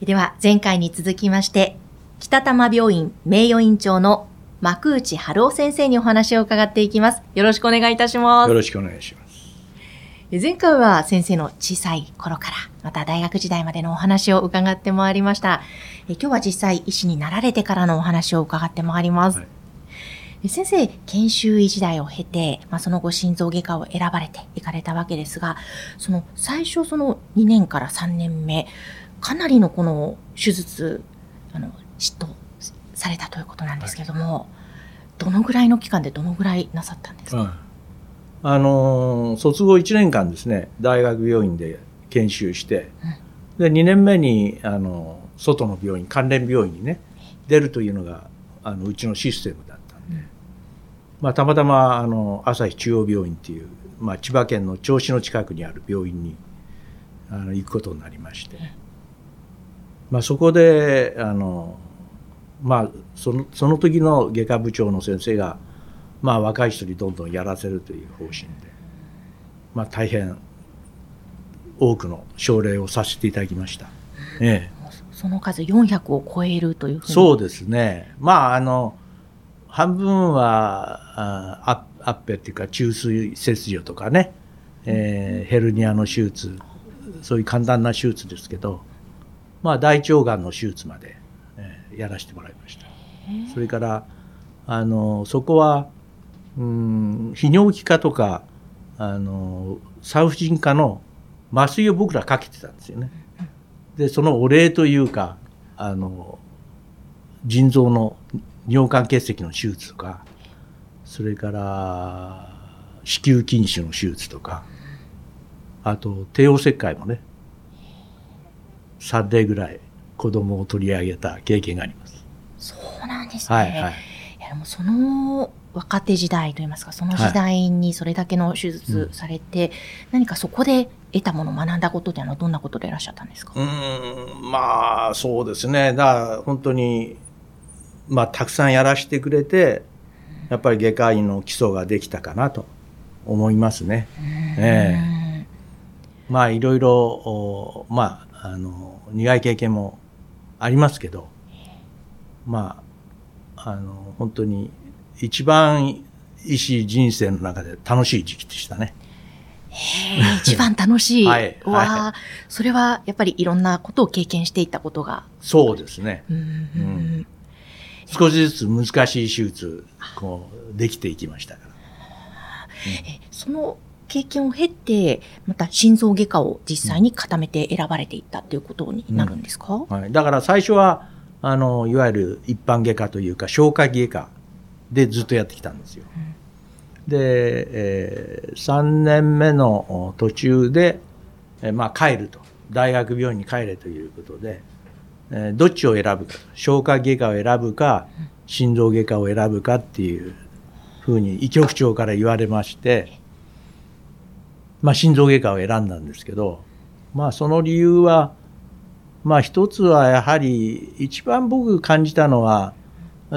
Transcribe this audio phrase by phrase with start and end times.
[0.00, 1.76] では前回に続きまして
[2.20, 4.28] 北玉病院名誉院長の
[4.60, 7.22] 幕内春夫先生にお話を伺っていきます。
[7.34, 8.48] よろしくお願いいたします。
[8.48, 9.28] よろしくお願いします。
[10.30, 15.62] 前回は先生の小さい頃からまた大学時代までのお話を伺ってまいりました。
[16.08, 19.57] え今日は実際医師になられてからのお話を伺ってまいります、はい
[20.46, 25.56] 先生、研修医時代を経て、まあ、その後心臓外科を選ばれていかれたわけですが、
[25.96, 28.68] その最初その2年から3年目、
[29.20, 31.02] かなりのこの手術、
[31.52, 32.28] あの、嫉妬
[32.94, 34.44] されたということなんですけれども、はい、
[35.24, 37.50] どのぐらいの期間でどのぐらいなさったんですか、うん、
[38.50, 41.80] あの卒業1年間ですね、大学病院で
[42.10, 42.90] 研修して、
[43.58, 47.00] うん、で、2年目に、あの、外の病院、関連病院にね、
[47.48, 48.28] 出るというのが、
[48.62, 49.56] あのうちのシステム
[51.20, 56.36] まあ、たまたまあの朝日中央病院っていう、まあ、千葉県の銚子の近くにある病院に
[57.30, 58.56] あの行くことになりまして、
[60.10, 61.76] まあ、そこであの、
[62.62, 65.58] まあ、そのその時の外科部長の先生が、
[66.22, 68.48] まあ、若い人にどんどんやらせるという方針で、
[69.74, 70.38] まあ、大変
[71.80, 73.88] 多くの症例をさせていただきました。
[74.40, 74.70] ええ、
[75.12, 78.14] その数400を超えるというそうですね。
[78.20, 78.94] まあ、あの、
[79.68, 81.00] 半分は
[81.64, 84.32] あアッペっていうか中水切除とかね、
[84.86, 86.58] えー、ヘルニアの手術、
[87.22, 88.82] そういう簡単な手術ですけど、
[89.62, 91.16] まあ、大腸がんの手術まで、
[91.58, 92.86] えー、やらせてもらいました。
[93.52, 94.06] それから
[94.66, 95.88] あのそこは、
[96.56, 98.42] うん、泌尿器科とか
[98.96, 101.02] あの産婦人科の
[101.52, 103.10] 麻酔を僕らかけてたんですよね。
[103.96, 105.36] でそのお礼というか
[105.76, 106.38] あの
[107.44, 108.16] 腎臓の
[108.68, 110.24] 尿管結石の手術とか
[111.04, 112.54] それから
[113.04, 114.62] 子宮筋腫の手術とか
[115.82, 117.20] あと帝王切開もね
[119.00, 119.80] 3例ぐらい
[120.16, 122.24] 子供を取り上げた経験があります。
[122.58, 123.56] そうなんですね。
[123.56, 123.78] はいはい、
[124.40, 129.72] いやでもその若手時代といいますかその時代にそれだけの手術されて、はいうん、
[130.12, 133.52] 何かそこで得たもの学んだことというのはどんなことでいらっしゃったんですか？
[133.54, 137.16] うんまあそうですねだから本当に
[138.08, 139.82] まあたくさんやらせてくれて
[140.48, 142.66] やっぱり外科医の基礎ができたかなと
[143.26, 144.08] 思いますね。
[144.58, 145.46] ええ
[146.28, 149.98] まあいろいろまああの苦い経験も
[150.58, 151.28] ありますけど
[152.46, 152.82] ま
[153.56, 154.70] ああの本当に
[155.20, 156.04] 一番
[156.44, 158.94] 医師人生の中で楽しい時期でしたね。
[160.42, 161.26] 一番楽しい。
[161.26, 161.56] はい。
[161.64, 162.18] はい、
[162.48, 165.24] それはやっぱりいろんなことを経験していったことが。
[165.40, 166.24] そうですね。
[166.30, 167.26] うん、
[168.10, 169.84] 少しずつ難しい手術、
[170.16, 171.74] こう、できていきましたから。
[172.86, 173.76] えその
[174.08, 181.08] 経験を経て、また心臓外科を実際に固めて選ばれていったということになるんですか、うん、はい、だから最初は、
[181.42, 184.28] あの、いわゆる一般外科というか、消化器外科
[184.90, 186.04] でずっとやってきたんですよ。
[187.06, 191.00] で、えー、3年目の途中で、
[191.62, 192.40] えー、まあ帰ると。
[192.70, 194.60] 大学病院に帰れということで、
[195.30, 196.34] え、どっちを選ぶか。
[196.54, 198.06] 消化外科を選ぶか、
[198.46, 200.34] 心臓外科を選ぶかっていう
[201.00, 203.12] ふうに医局長から言われまして、
[204.82, 206.62] まあ心臓外科を選んだんですけど、
[207.14, 208.32] まあその理由は、
[209.24, 212.74] まあ一つはやはり一番僕感じたのは、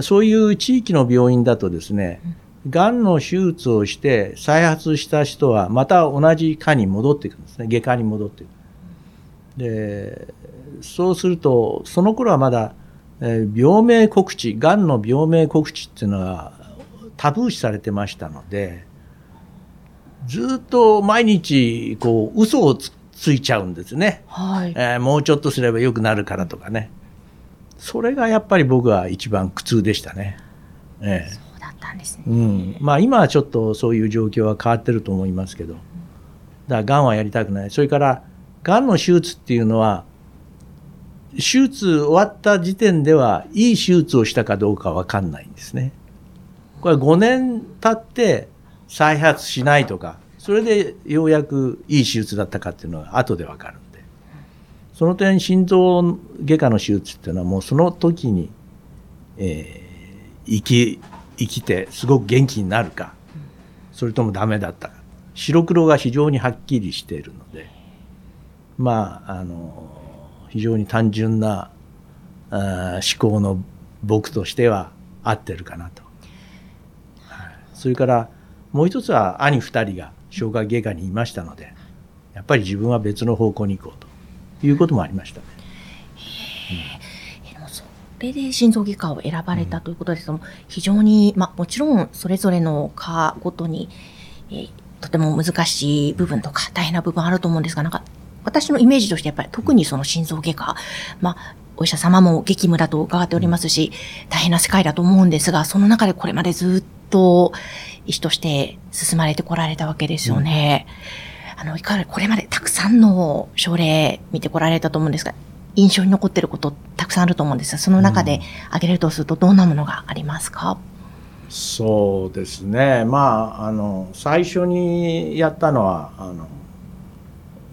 [0.02, 2.22] そういう地域の病院だとですね、
[2.70, 8.50] がんの手術をして再発した人はまた同じ科に戻っていくんですね外科に戻っていく
[9.58, 10.34] で
[10.82, 12.74] そうするとその頃はまだ、
[13.20, 16.54] えー、病名告知がんの病名告知っていうのは
[17.18, 18.86] タブー視されてましたので
[20.28, 26.90] ずっと毎日こう嘘をつついちゃうんですね、はいえー、もうちょっとすればよくなるからとかね
[27.78, 30.38] それがやっぱり僕は一番苦痛でしたね。
[31.02, 32.24] ええったんですね。
[32.28, 35.84] うん、まあ今はちょっとそういう状況は変わってると思いますけど、だか
[36.68, 37.72] らがんはやりたくない。
[37.72, 38.24] それから
[38.64, 40.06] がんの手術っていうのは
[41.36, 45.94] 手術終わった時点ではいい手術をしたかどうかわかんないんですね。
[46.82, 48.50] これ5年経って
[48.88, 54.04] 再発しないとか、それでようやくいい手術だったかっていうのは後でわかるんで。
[54.94, 58.52] その点心臓外科の手術っていうのはもうその時に、
[59.38, 61.02] えー、生き
[61.38, 63.14] 生きてすごく元気になるか
[63.92, 64.96] それともダメだったか
[65.34, 67.68] 白黒が非常にはっきりしているので
[68.78, 69.90] まああの
[70.50, 71.72] 非常に単純な
[72.50, 73.64] あ思考の
[74.04, 74.92] 僕としては
[75.24, 76.04] 合ってるかなと、
[77.28, 78.30] はい、それから
[78.72, 81.74] もう一つは兄2人が消化外科にいましたので
[82.34, 84.06] やっぱり自分は別の方向に行こう
[84.62, 85.62] ということもありましたね。
[88.22, 93.90] それで心臓外科を選ばれたということですけども、非常に、まあ、もちろんそれぞれの科ごとに、
[94.52, 94.70] えー、
[95.00, 98.04] とても難しい部分とか大変な部分あると思うんですが、なんか
[98.44, 100.76] 私のイメージとしてやっぱり特にその心臓外科、
[101.20, 103.92] まあ、お医者様も激務だと伺っておりますし、
[104.30, 107.54] 大変な世界だと思うんですが、その中でこれまでずっと
[108.06, 110.86] 医師として進まれてこられたわけですよね。
[111.56, 115.34] うん、あの、いかがこれまでたくさんの症例見てこられたと思うんですが、
[115.76, 120.78] 印象に残っていることたくさんあると思うんですが、その中で挙げるとするとどんなものがありますか、
[121.46, 123.06] うん、そうですね。
[123.06, 126.48] まあ、あの、最初にやったのは、あの、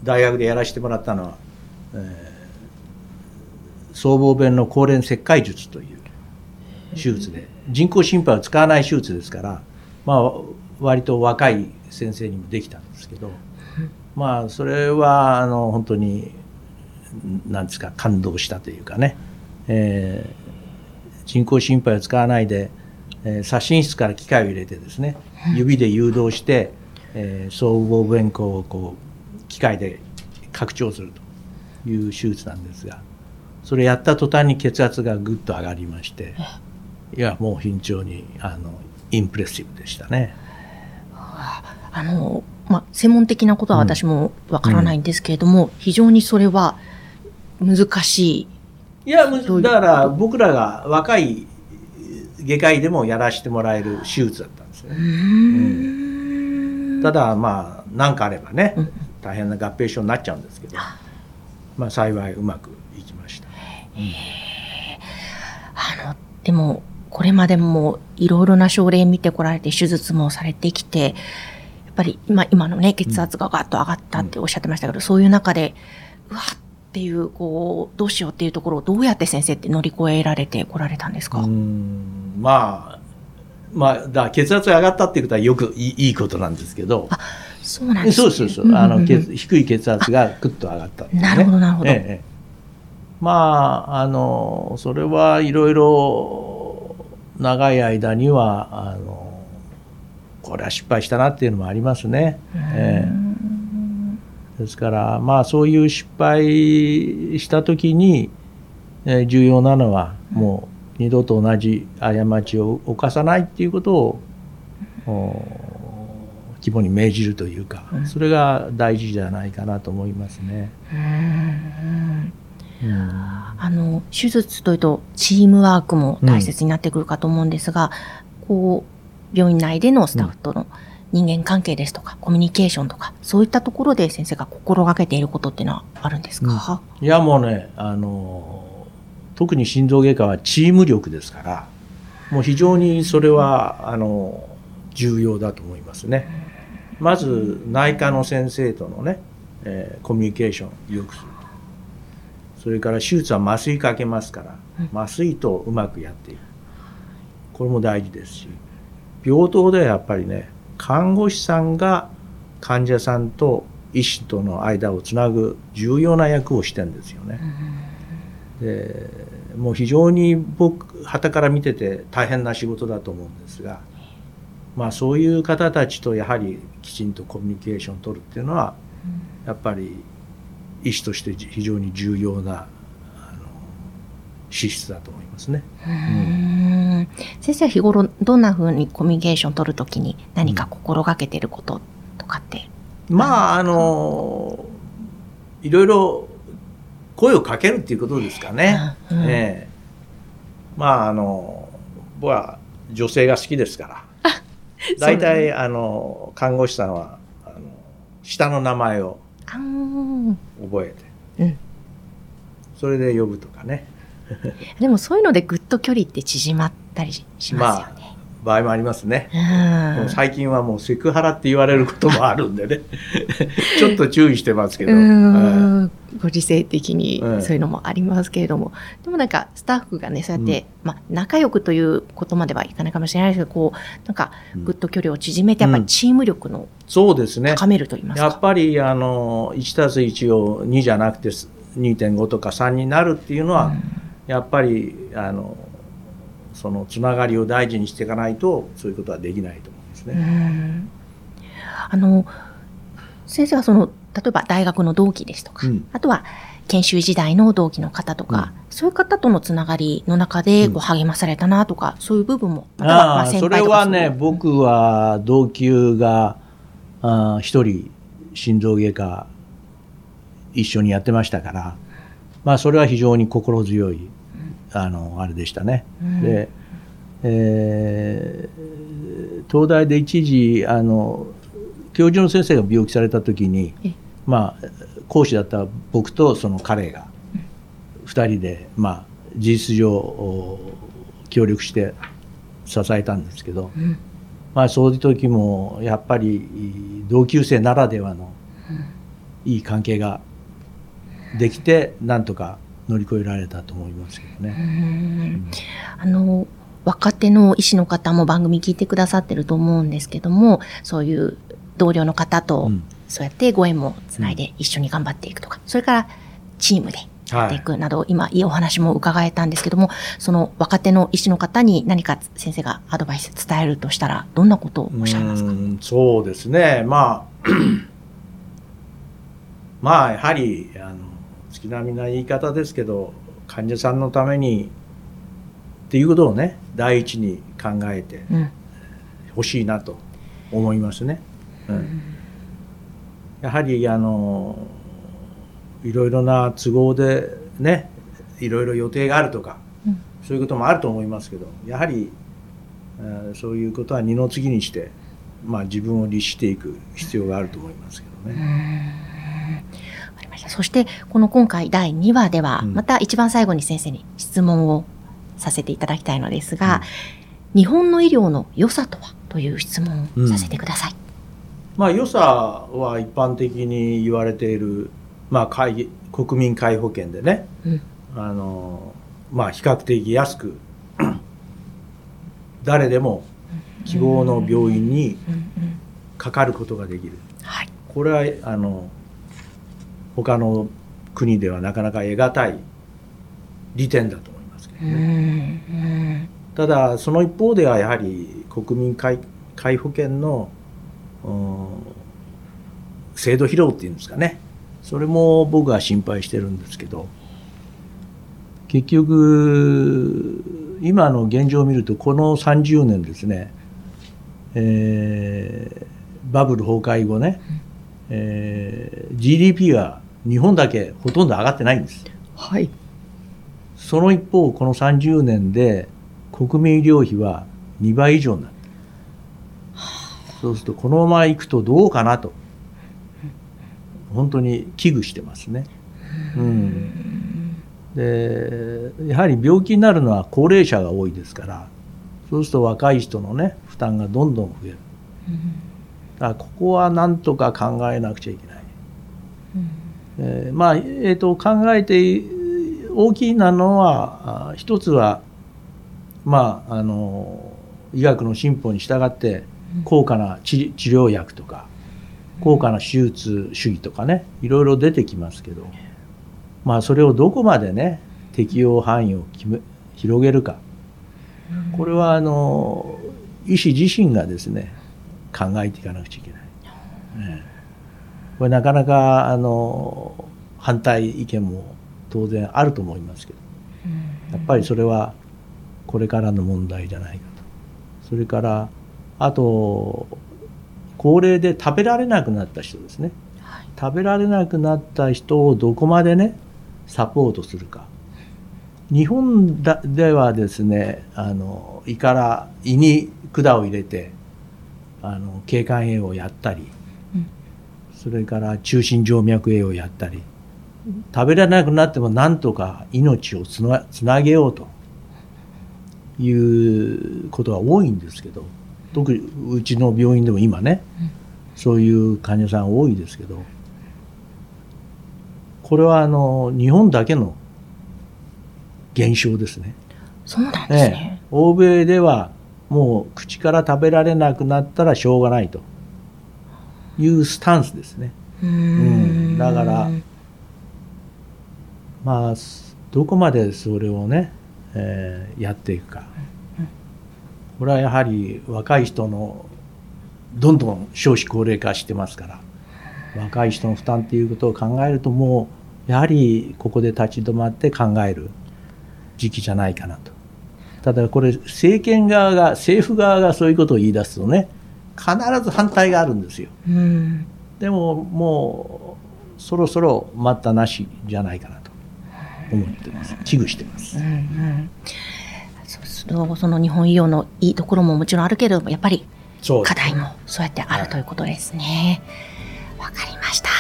[0.09, 1.35] 大学でやらせてもらったのは、
[1.95, 2.39] えー
[3.99, 5.99] 僧帽弁の高連切開術という
[6.95, 9.63] 手術で人工心肺を使わない手術ですから、
[10.07, 10.33] まあ、
[10.79, 13.33] 割と若い先生にもできたんですけど、
[14.15, 16.33] まあそれはあの本当に
[17.49, 19.17] 何ですか感動したというかね、
[19.67, 22.71] えー、人工心肺を使わないで、
[23.25, 25.17] えー、左心室から機械を入れてですね
[25.57, 26.71] 指で誘導して、
[27.15, 29.08] えー、僧帽弁孔をこう
[29.49, 30.01] 機械で
[30.53, 31.13] 拡張する
[31.85, 33.01] という手術なんですが
[33.65, 36.35] それやった途端に血圧がぐっと上がりまして
[37.17, 38.73] いやもう非常にあの
[39.11, 40.35] インプレッシブでしたね。
[41.91, 46.77] あのまあ、専門的なことは私もわからないんですけれども、うんうん、非常にそれは
[47.61, 48.49] 難しい。
[49.07, 51.47] いや、だから僕らが若い
[52.45, 54.97] 外科医でもやらせてもらえる手術だったんですよね。
[54.99, 55.01] う
[56.99, 58.77] ん、ただまあ何かあればね、
[59.29, 60.79] 大変な合併症になっちゃうんですけど、
[61.77, 63.49] まあ幸いうまくいきました。
[65.75, 71.15] あの、でも、これまでもいろいろな症例見てこられて手術もされてきて、やっ
[71.95, 75.75] ぱり今今のね、血圧がガッと上がったっておっしゃってましたけど、うん、そういう中で、
[76.31, 76.45] うわっ
[76.93, 81.47] ていう、こう、どうしようっていうところをどうやって先生って乗り越えられてこられたんですか？
[81.47, 82.99] まあ、
[83.75, 87.19] まあ、だ血圧が上がったっていうことはよくいいことなんですけど、あ
[87.69, 91.91] そうなんです、ね、そうそうそう、あの、低い血圧がぐっと上がった、ね、なるほど、なるほど。
[91.91, 92.39] ええ
[93.21, 96.95] まあ、あの、それはいろいろ
[97.39, 99.45] 長い間には、あの、
[100.43, 102.39] これは失敗したなっていうのもありますね。
[102.55, 106.47] えー、ですから、まあそういう失敗
[107.39, 108.31] した時に、
[109.05, 110.69] えー、重要なのはも
[110.99, 114.21] う二度と同じ過ちを犯さないっていうことを、
[116.71, 120.71] 肝に銘じるというか、それが大事じゃないかなと思いますね。
[123.61, 127.91] あの手術というとチームワークも大切になってくるかと思うんですが、
[128.41, 128.85] うん、こ
[129.35, 130.67] う病院内でのスタッフとの
[131.11, 138.87] 人間関係ですとか、コミュニケーションとかそういったところで先生が心がけていることっていうのはあるんですか、うん、いやもうねあの
[139.35, 141.69] 特に心臓外科はチーム力ですから
[142.31, 144.49] もう非常にそれはあの
[144.95, 146.48] 重要だと思いますね。
[147.01, 149.21] まず内科の先生とのね、
[149.65, 151.29] えー、コミュニケーションよくする
[152.57, 154.59] それから手術は麻酔かけますから、
[154.93, 156.39] 麻酔とうまくやっていく。
[157.53, 158.49] これも大事ですし
[159.25, 162.09] 病棟ではやっぱりね看護師さんが
[162.61, 167.41] 患者さんと医師との間をつなぐ重要な役をしてんですよね。
[168.61, 169.11] で
[169.57, 173.81] もう非常に僕旗から見てて大変な仕事だと思うんですが、
[174.79, 178.75] まあ、そういう方たちとやはりきちんとコミュニケーションを取るっていうのは
[179.45, 179.93] やっぱり
[180.85, 182.69] 医師として非常に重要な
[184.51, 185.65] 資質だと思いますね。
[185.85, 187.09] うん
[187.41, 191.81] 先生は日頃どんなふうにコミュニケーションを取るときに何か心がけてること
[192.17, 192.69] とかって、
[193.11, 194.65] うん、まああの
[195.63, 196.29] いろいろ
[197.17, 198.97] 声をかけるっていうことですかね。
[199.11, 199.69] うん、ええ。
[200.77, 201.69] まああの
[202.21, 202.61] 僕は
[202.93, 204.08] 女性が好きですから
[204.99, 207.61] 大体あの看護師さんはあの
[208.23, 209.19] 下の名前を
[210.61, 210.95] 覚え
[211.39, 211.59] て、うん、
[212.77, 213.87] それで呼ぶとかね。
[214.79, 217.95] でもそういうのでぐっと距離って縮まったりしますよね、まあ、
[218.45, 219.31] 場合もありますね、
[220.01, 222.81] うん、最近はもうセクハラって言われることもあるんでね。
[223.79, 224.93] ちょっと注意してますけど、
[226.21, 227.41] ご時世的にええ。
[227.41, 228.73] そういうのもありますけれども、
[229.03, 234.65] でもなんかスタッフがね、そうやって、まあ仲良くということまではいかないかもしれないですけど、こう、なんかうん。
[234.65, 237.55] ぐっと距離を縮めて、やっぱりチーム力のそうですね。
[237.55, 238.25] 高めると言いますか。
[238.27, 243.73] やっぱりあの1たす1を2じゃなくて2.5とか3になるっていうのは、
[244.27, 245.57] やっぱりあの
[246.55, 250.15] そのつながりを大事にしていかないとそういうことはできないと思うんですうね。
[250.17, 250.91] ん。
[251.91, 252.27] あの
[253.27, 255.87] 先生はその例えば大学の同期ですとか、うん。
[255.93, 256.25] あとは
[256.67, 260.73] 研修時代の同期の方とか、そういう方とのつながりの中でうん。
[260.75, 266.37] こう励まされたなとか、そういう部分もまたはまああそあ先輩とかれはね僕は同級が
[267.41, 267.91] 一人
[268.35, 269.27] 心臓外科
[270.55, 271.77] 一緒にやってましたから、
[272.45, 274.09] まあ、それは非常に心強い
[274.73, 275.85] あのあれでしたね。
[276.03, 276.23] うん。
[276.23, 276.49] で、
[277.23, 278.89] えー
[279.51, 281.27] 東大で一時あの
[281.99, 283.93] 教授の先生が病気された時にえ、
[284.25, 284.67] まあ、
[285.09, 287.09] 講師だった僕とその彼が
[288.07, 289.05] 2人で、まあ、
[289.37, 290.61] 事実上お
[291.29, 291.95] 協力して
[292.67, 293.99] 支えたんですけど、うん。
[294.55, 296.49] まあ、そういう時もやっぱり
[297.09, 298.31] 同級生ならではの
[299.45, 300.21] いい関係が
[301.37, 304.51] できてなんとか乗り越えられたと思いますけどうね。
[304.53, 305.51] ん。
[305.99, 306.47] あの
[306.85, 311.37] 若手の医師の方も番組聞いてくださってると思うんですけどもそういう
[311.79, 312.83] 同僚の方とうん。
[313.09, 316.09] そうやってご縁もつないで一緒に頑張っていくとか、それから
[316.59, 316.99] チームで
[317.33, 325.49] やっていくなど、今いいお話も伺えたんですけどもその若手の医師の方に何か先生がアドバイス伝えるとしたらどんなことをおっしゃいますか？
[325.49, 326.85] うんそうですね。
[326.87, 327.49] まあ
[329.81, 330.97] まあやはりあの
[331.51, 333.13] 月並みな言い方ですけど
[333.47, 334.71] 患者さんのために
[335.87, 338.51] っていうことをね第一に考えてうん。
[339.35, 339.97] ほしいなと
[340.51, 341.21] 思いますね。
[341.23, 341.28] うん
[343.41, 344.59] やはりあの
[345.85, 347.89] いろいろな都合でね
[348.41, 350.01] いろいろ予定があるとか、うん。
[350.23, 352.11] そういうこともあると思いますけどやはり、
[353.01, 354.91] えーそういうことは二の次にして、
[355.47, 358.95] まあ、自分を律していく必要があると思いますけどね。
[360.11, 360.49] わかりました。
[360.49, 362.75] そしてこの今回第2話では、うん。
[362.75, 364.85] また一番最後に先生に質問を
[365.37, 366.83] させていただきたいのですが、
[367.55, 369.15] 日本の医療の良さとは？
[369.29, 370.98] という質問をさせてください。
[371.79, 374.91] まあ良さは一般的に言われている、
[375.31, 377.81] まあ、会国民皆保険でねうん。
[378.17, 378.93] あの、
[379.33, 380.59] まあ、比較的安く
[382.65, 383.23] 誰でも
[383.85, 385.17] 希望の病院に
[386.19, 387.13] かかることができる。
[387.45, 387.69] はい。
[387.95, 388.91] これはあの
[390.17, 390.69] 他の
[391.15, 392.59] 国ではなかなか得難い
[393.77, 395.63] 利点だと思いますけどね。
[396.25, 399.21] んただその一方ではやはり国民皆
[399.55, 400.58] 皆保険のうん
[403.15, 404.39] 制度疲労っていうんですかね。
[404.83, 407.07] それも僕は心配してるんですけど。
[408.69, 410.45] 結局
[410.83, 413.53] 今の現状を見るとこの30年ですね、
[414.55, 415.87] えー
[416.31, 417.41] バブル崩壊後ね、
[418.11, 422.05] えー GDP が日本だけほとんど上がってないんです。
[422.37, 422.69] はい。
[423.77, 425.89] その一方、この30年で
[426.31, 427.47] 国民医療費は
[427.81, 428.58] 2倍以上になった。
[430.41, 432.33] そうすると、このまま行くとどうかなと、
[434.15, 435.65] 本当に危惧してますね。
[436.37, 437.57] うん、
[437.95, 441.69] で、やはり病気になるのは高齢者が多いですから、
[442.31, 444.79] そうすると若い人のね、負担がどんどん増える。
[446.19, 448.59] だからここはなんとか考えなくちゃいけない。
[450.21, 452.23] えーまあ、えー、と考えて
[452.95, 455.23] 大きなのはあ一つは、
[456.25, 457.53] まあ、あの
[457.95, 459.45] 医学の進歩に従って
[459.85, 461.67] 高価な治治療薬とか
[462.41, 465.67] 高価な手術主義とかねいろいろ出てきますけど、
[466.65, 468.01] まあ、それをどこまでね
[468.33, 469.61] 適用範囲を決め
[469.97, 470.57] 広げるか。
[471.77, 472.99] これはあの
[473.47, 474.73] 医師自身がですね
[475.37, 476.41] 考えていかなくちゃいけない。
[477.21, 477.49] ええ。
[478.39, 481.75] これなかなかあの反対意見も
[482.11, 483.39] 当然あると思いますけど
[484.33, 485.15] やっぱりそれは
[485.87, 487.25] これからの問題じゃないか
[488.03, 488.09] と。
[488.09, 488.69] それから
[489.19, 490.07] あと
[490.97, 493.11] 高齢で食べられなくなった人ですね。
[493.81, 496.37] 食べられなくなった人をどこまでね
[496.87, 497.87] サポートするか。
[498.91, 504.11] 日本だではですねあの胃から胃に管を入れて
[505.03, 506.67] あの経管栄をやったり
[507.95, 510.23] それから中心静脈栄をやったり
[511.15, 513.63] 食べられなくなってもなんとか命をつ
[514.05, 514.69] なげようと
[516.19, 518.45] いうことが多いんですけど
[518.93, 520.83] 特にうちの病院でも今ね
[521.55, 523.43] そういう患者さん多いですけど
[525.63, 527.35] これはあの日本だけの
[528.95, 529.75] 現象ですね。
[530.25, 531.19] そうなんですね。
[531.19, 532.31] ええ、欧米では
[532.69, 535.61] もう口から食べられなくなったらしょうがないと
[536.99, 538.13] いうスタンスですね。
[538.43, 539.91] うんだから
[542.05, 542.35] まあ
[542.93, 544.33] どこまでそれをね、
[544.75, 546.05] えー、やっていくか。
[547.59, 549.47] これはやはり若い人の
[550.35, 552.41] どんどん少子高齢化してますから
[553.23, 555.49] 若い人の負担っていうことを考えるとも
[555.89, 558.31] うやはりここで立ち止まって考える
[559.17, 560.13] 時期じゃないかなと。
[560.83, 564.49] ただこれ政権側が政府側がそういうことを言い出すとね
[564.97, 566.51] 必ず反対があるんですよ。
[566.69, 567.27] うん
[567.59, 568.97] でもも
[569.39, 571.71] うそろそろ待ったなしじゃないかなと
[572.53, 573.99] 思ってます危惧してます。
[573.99, 574.71] うんうん
[576.09, 579.07] とその日本医療のいいところももちろんあるけれどもやっぱり
[579.65, 582.03] 課題もそうやってあるということですね。
[582.79, 583.51] わ、かりました、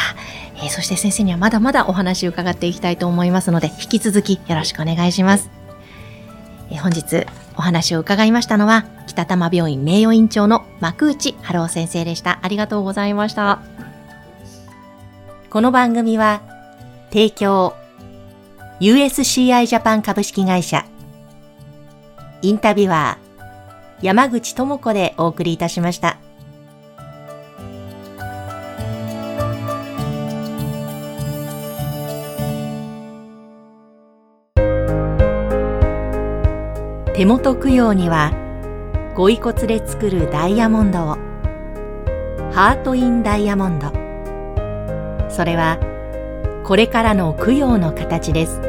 [0.57, 5.51] えーそして先生にはまだまだお話を伺っていきたいと思いますので引き続きよろしくお願いします。
[6.71, 7.27] えー本日
[7.57, 12.39] お話を伺いましたのは北多摩病院名誉院長の幕内春夫先生でした。
[12.43, 13.61] ありがとうございました。
[15.51, 16.43] この番組は
[17.11, 17.75] 提供
[18.81, 20.85] USCI ジャパン株式会社
[22.41, 26.19] インタビュアー山口智子でお送りいたしました。
[37.15, 38.31] 手元供養には
[39.17, 41.17] ご遺骨で作るダイヤモンドを。
[42.53, 43.89] ハート・イン・ダイヤモンド。
[45.29, 45.79] それは
[46.65, 48.68] これからの供養の形です。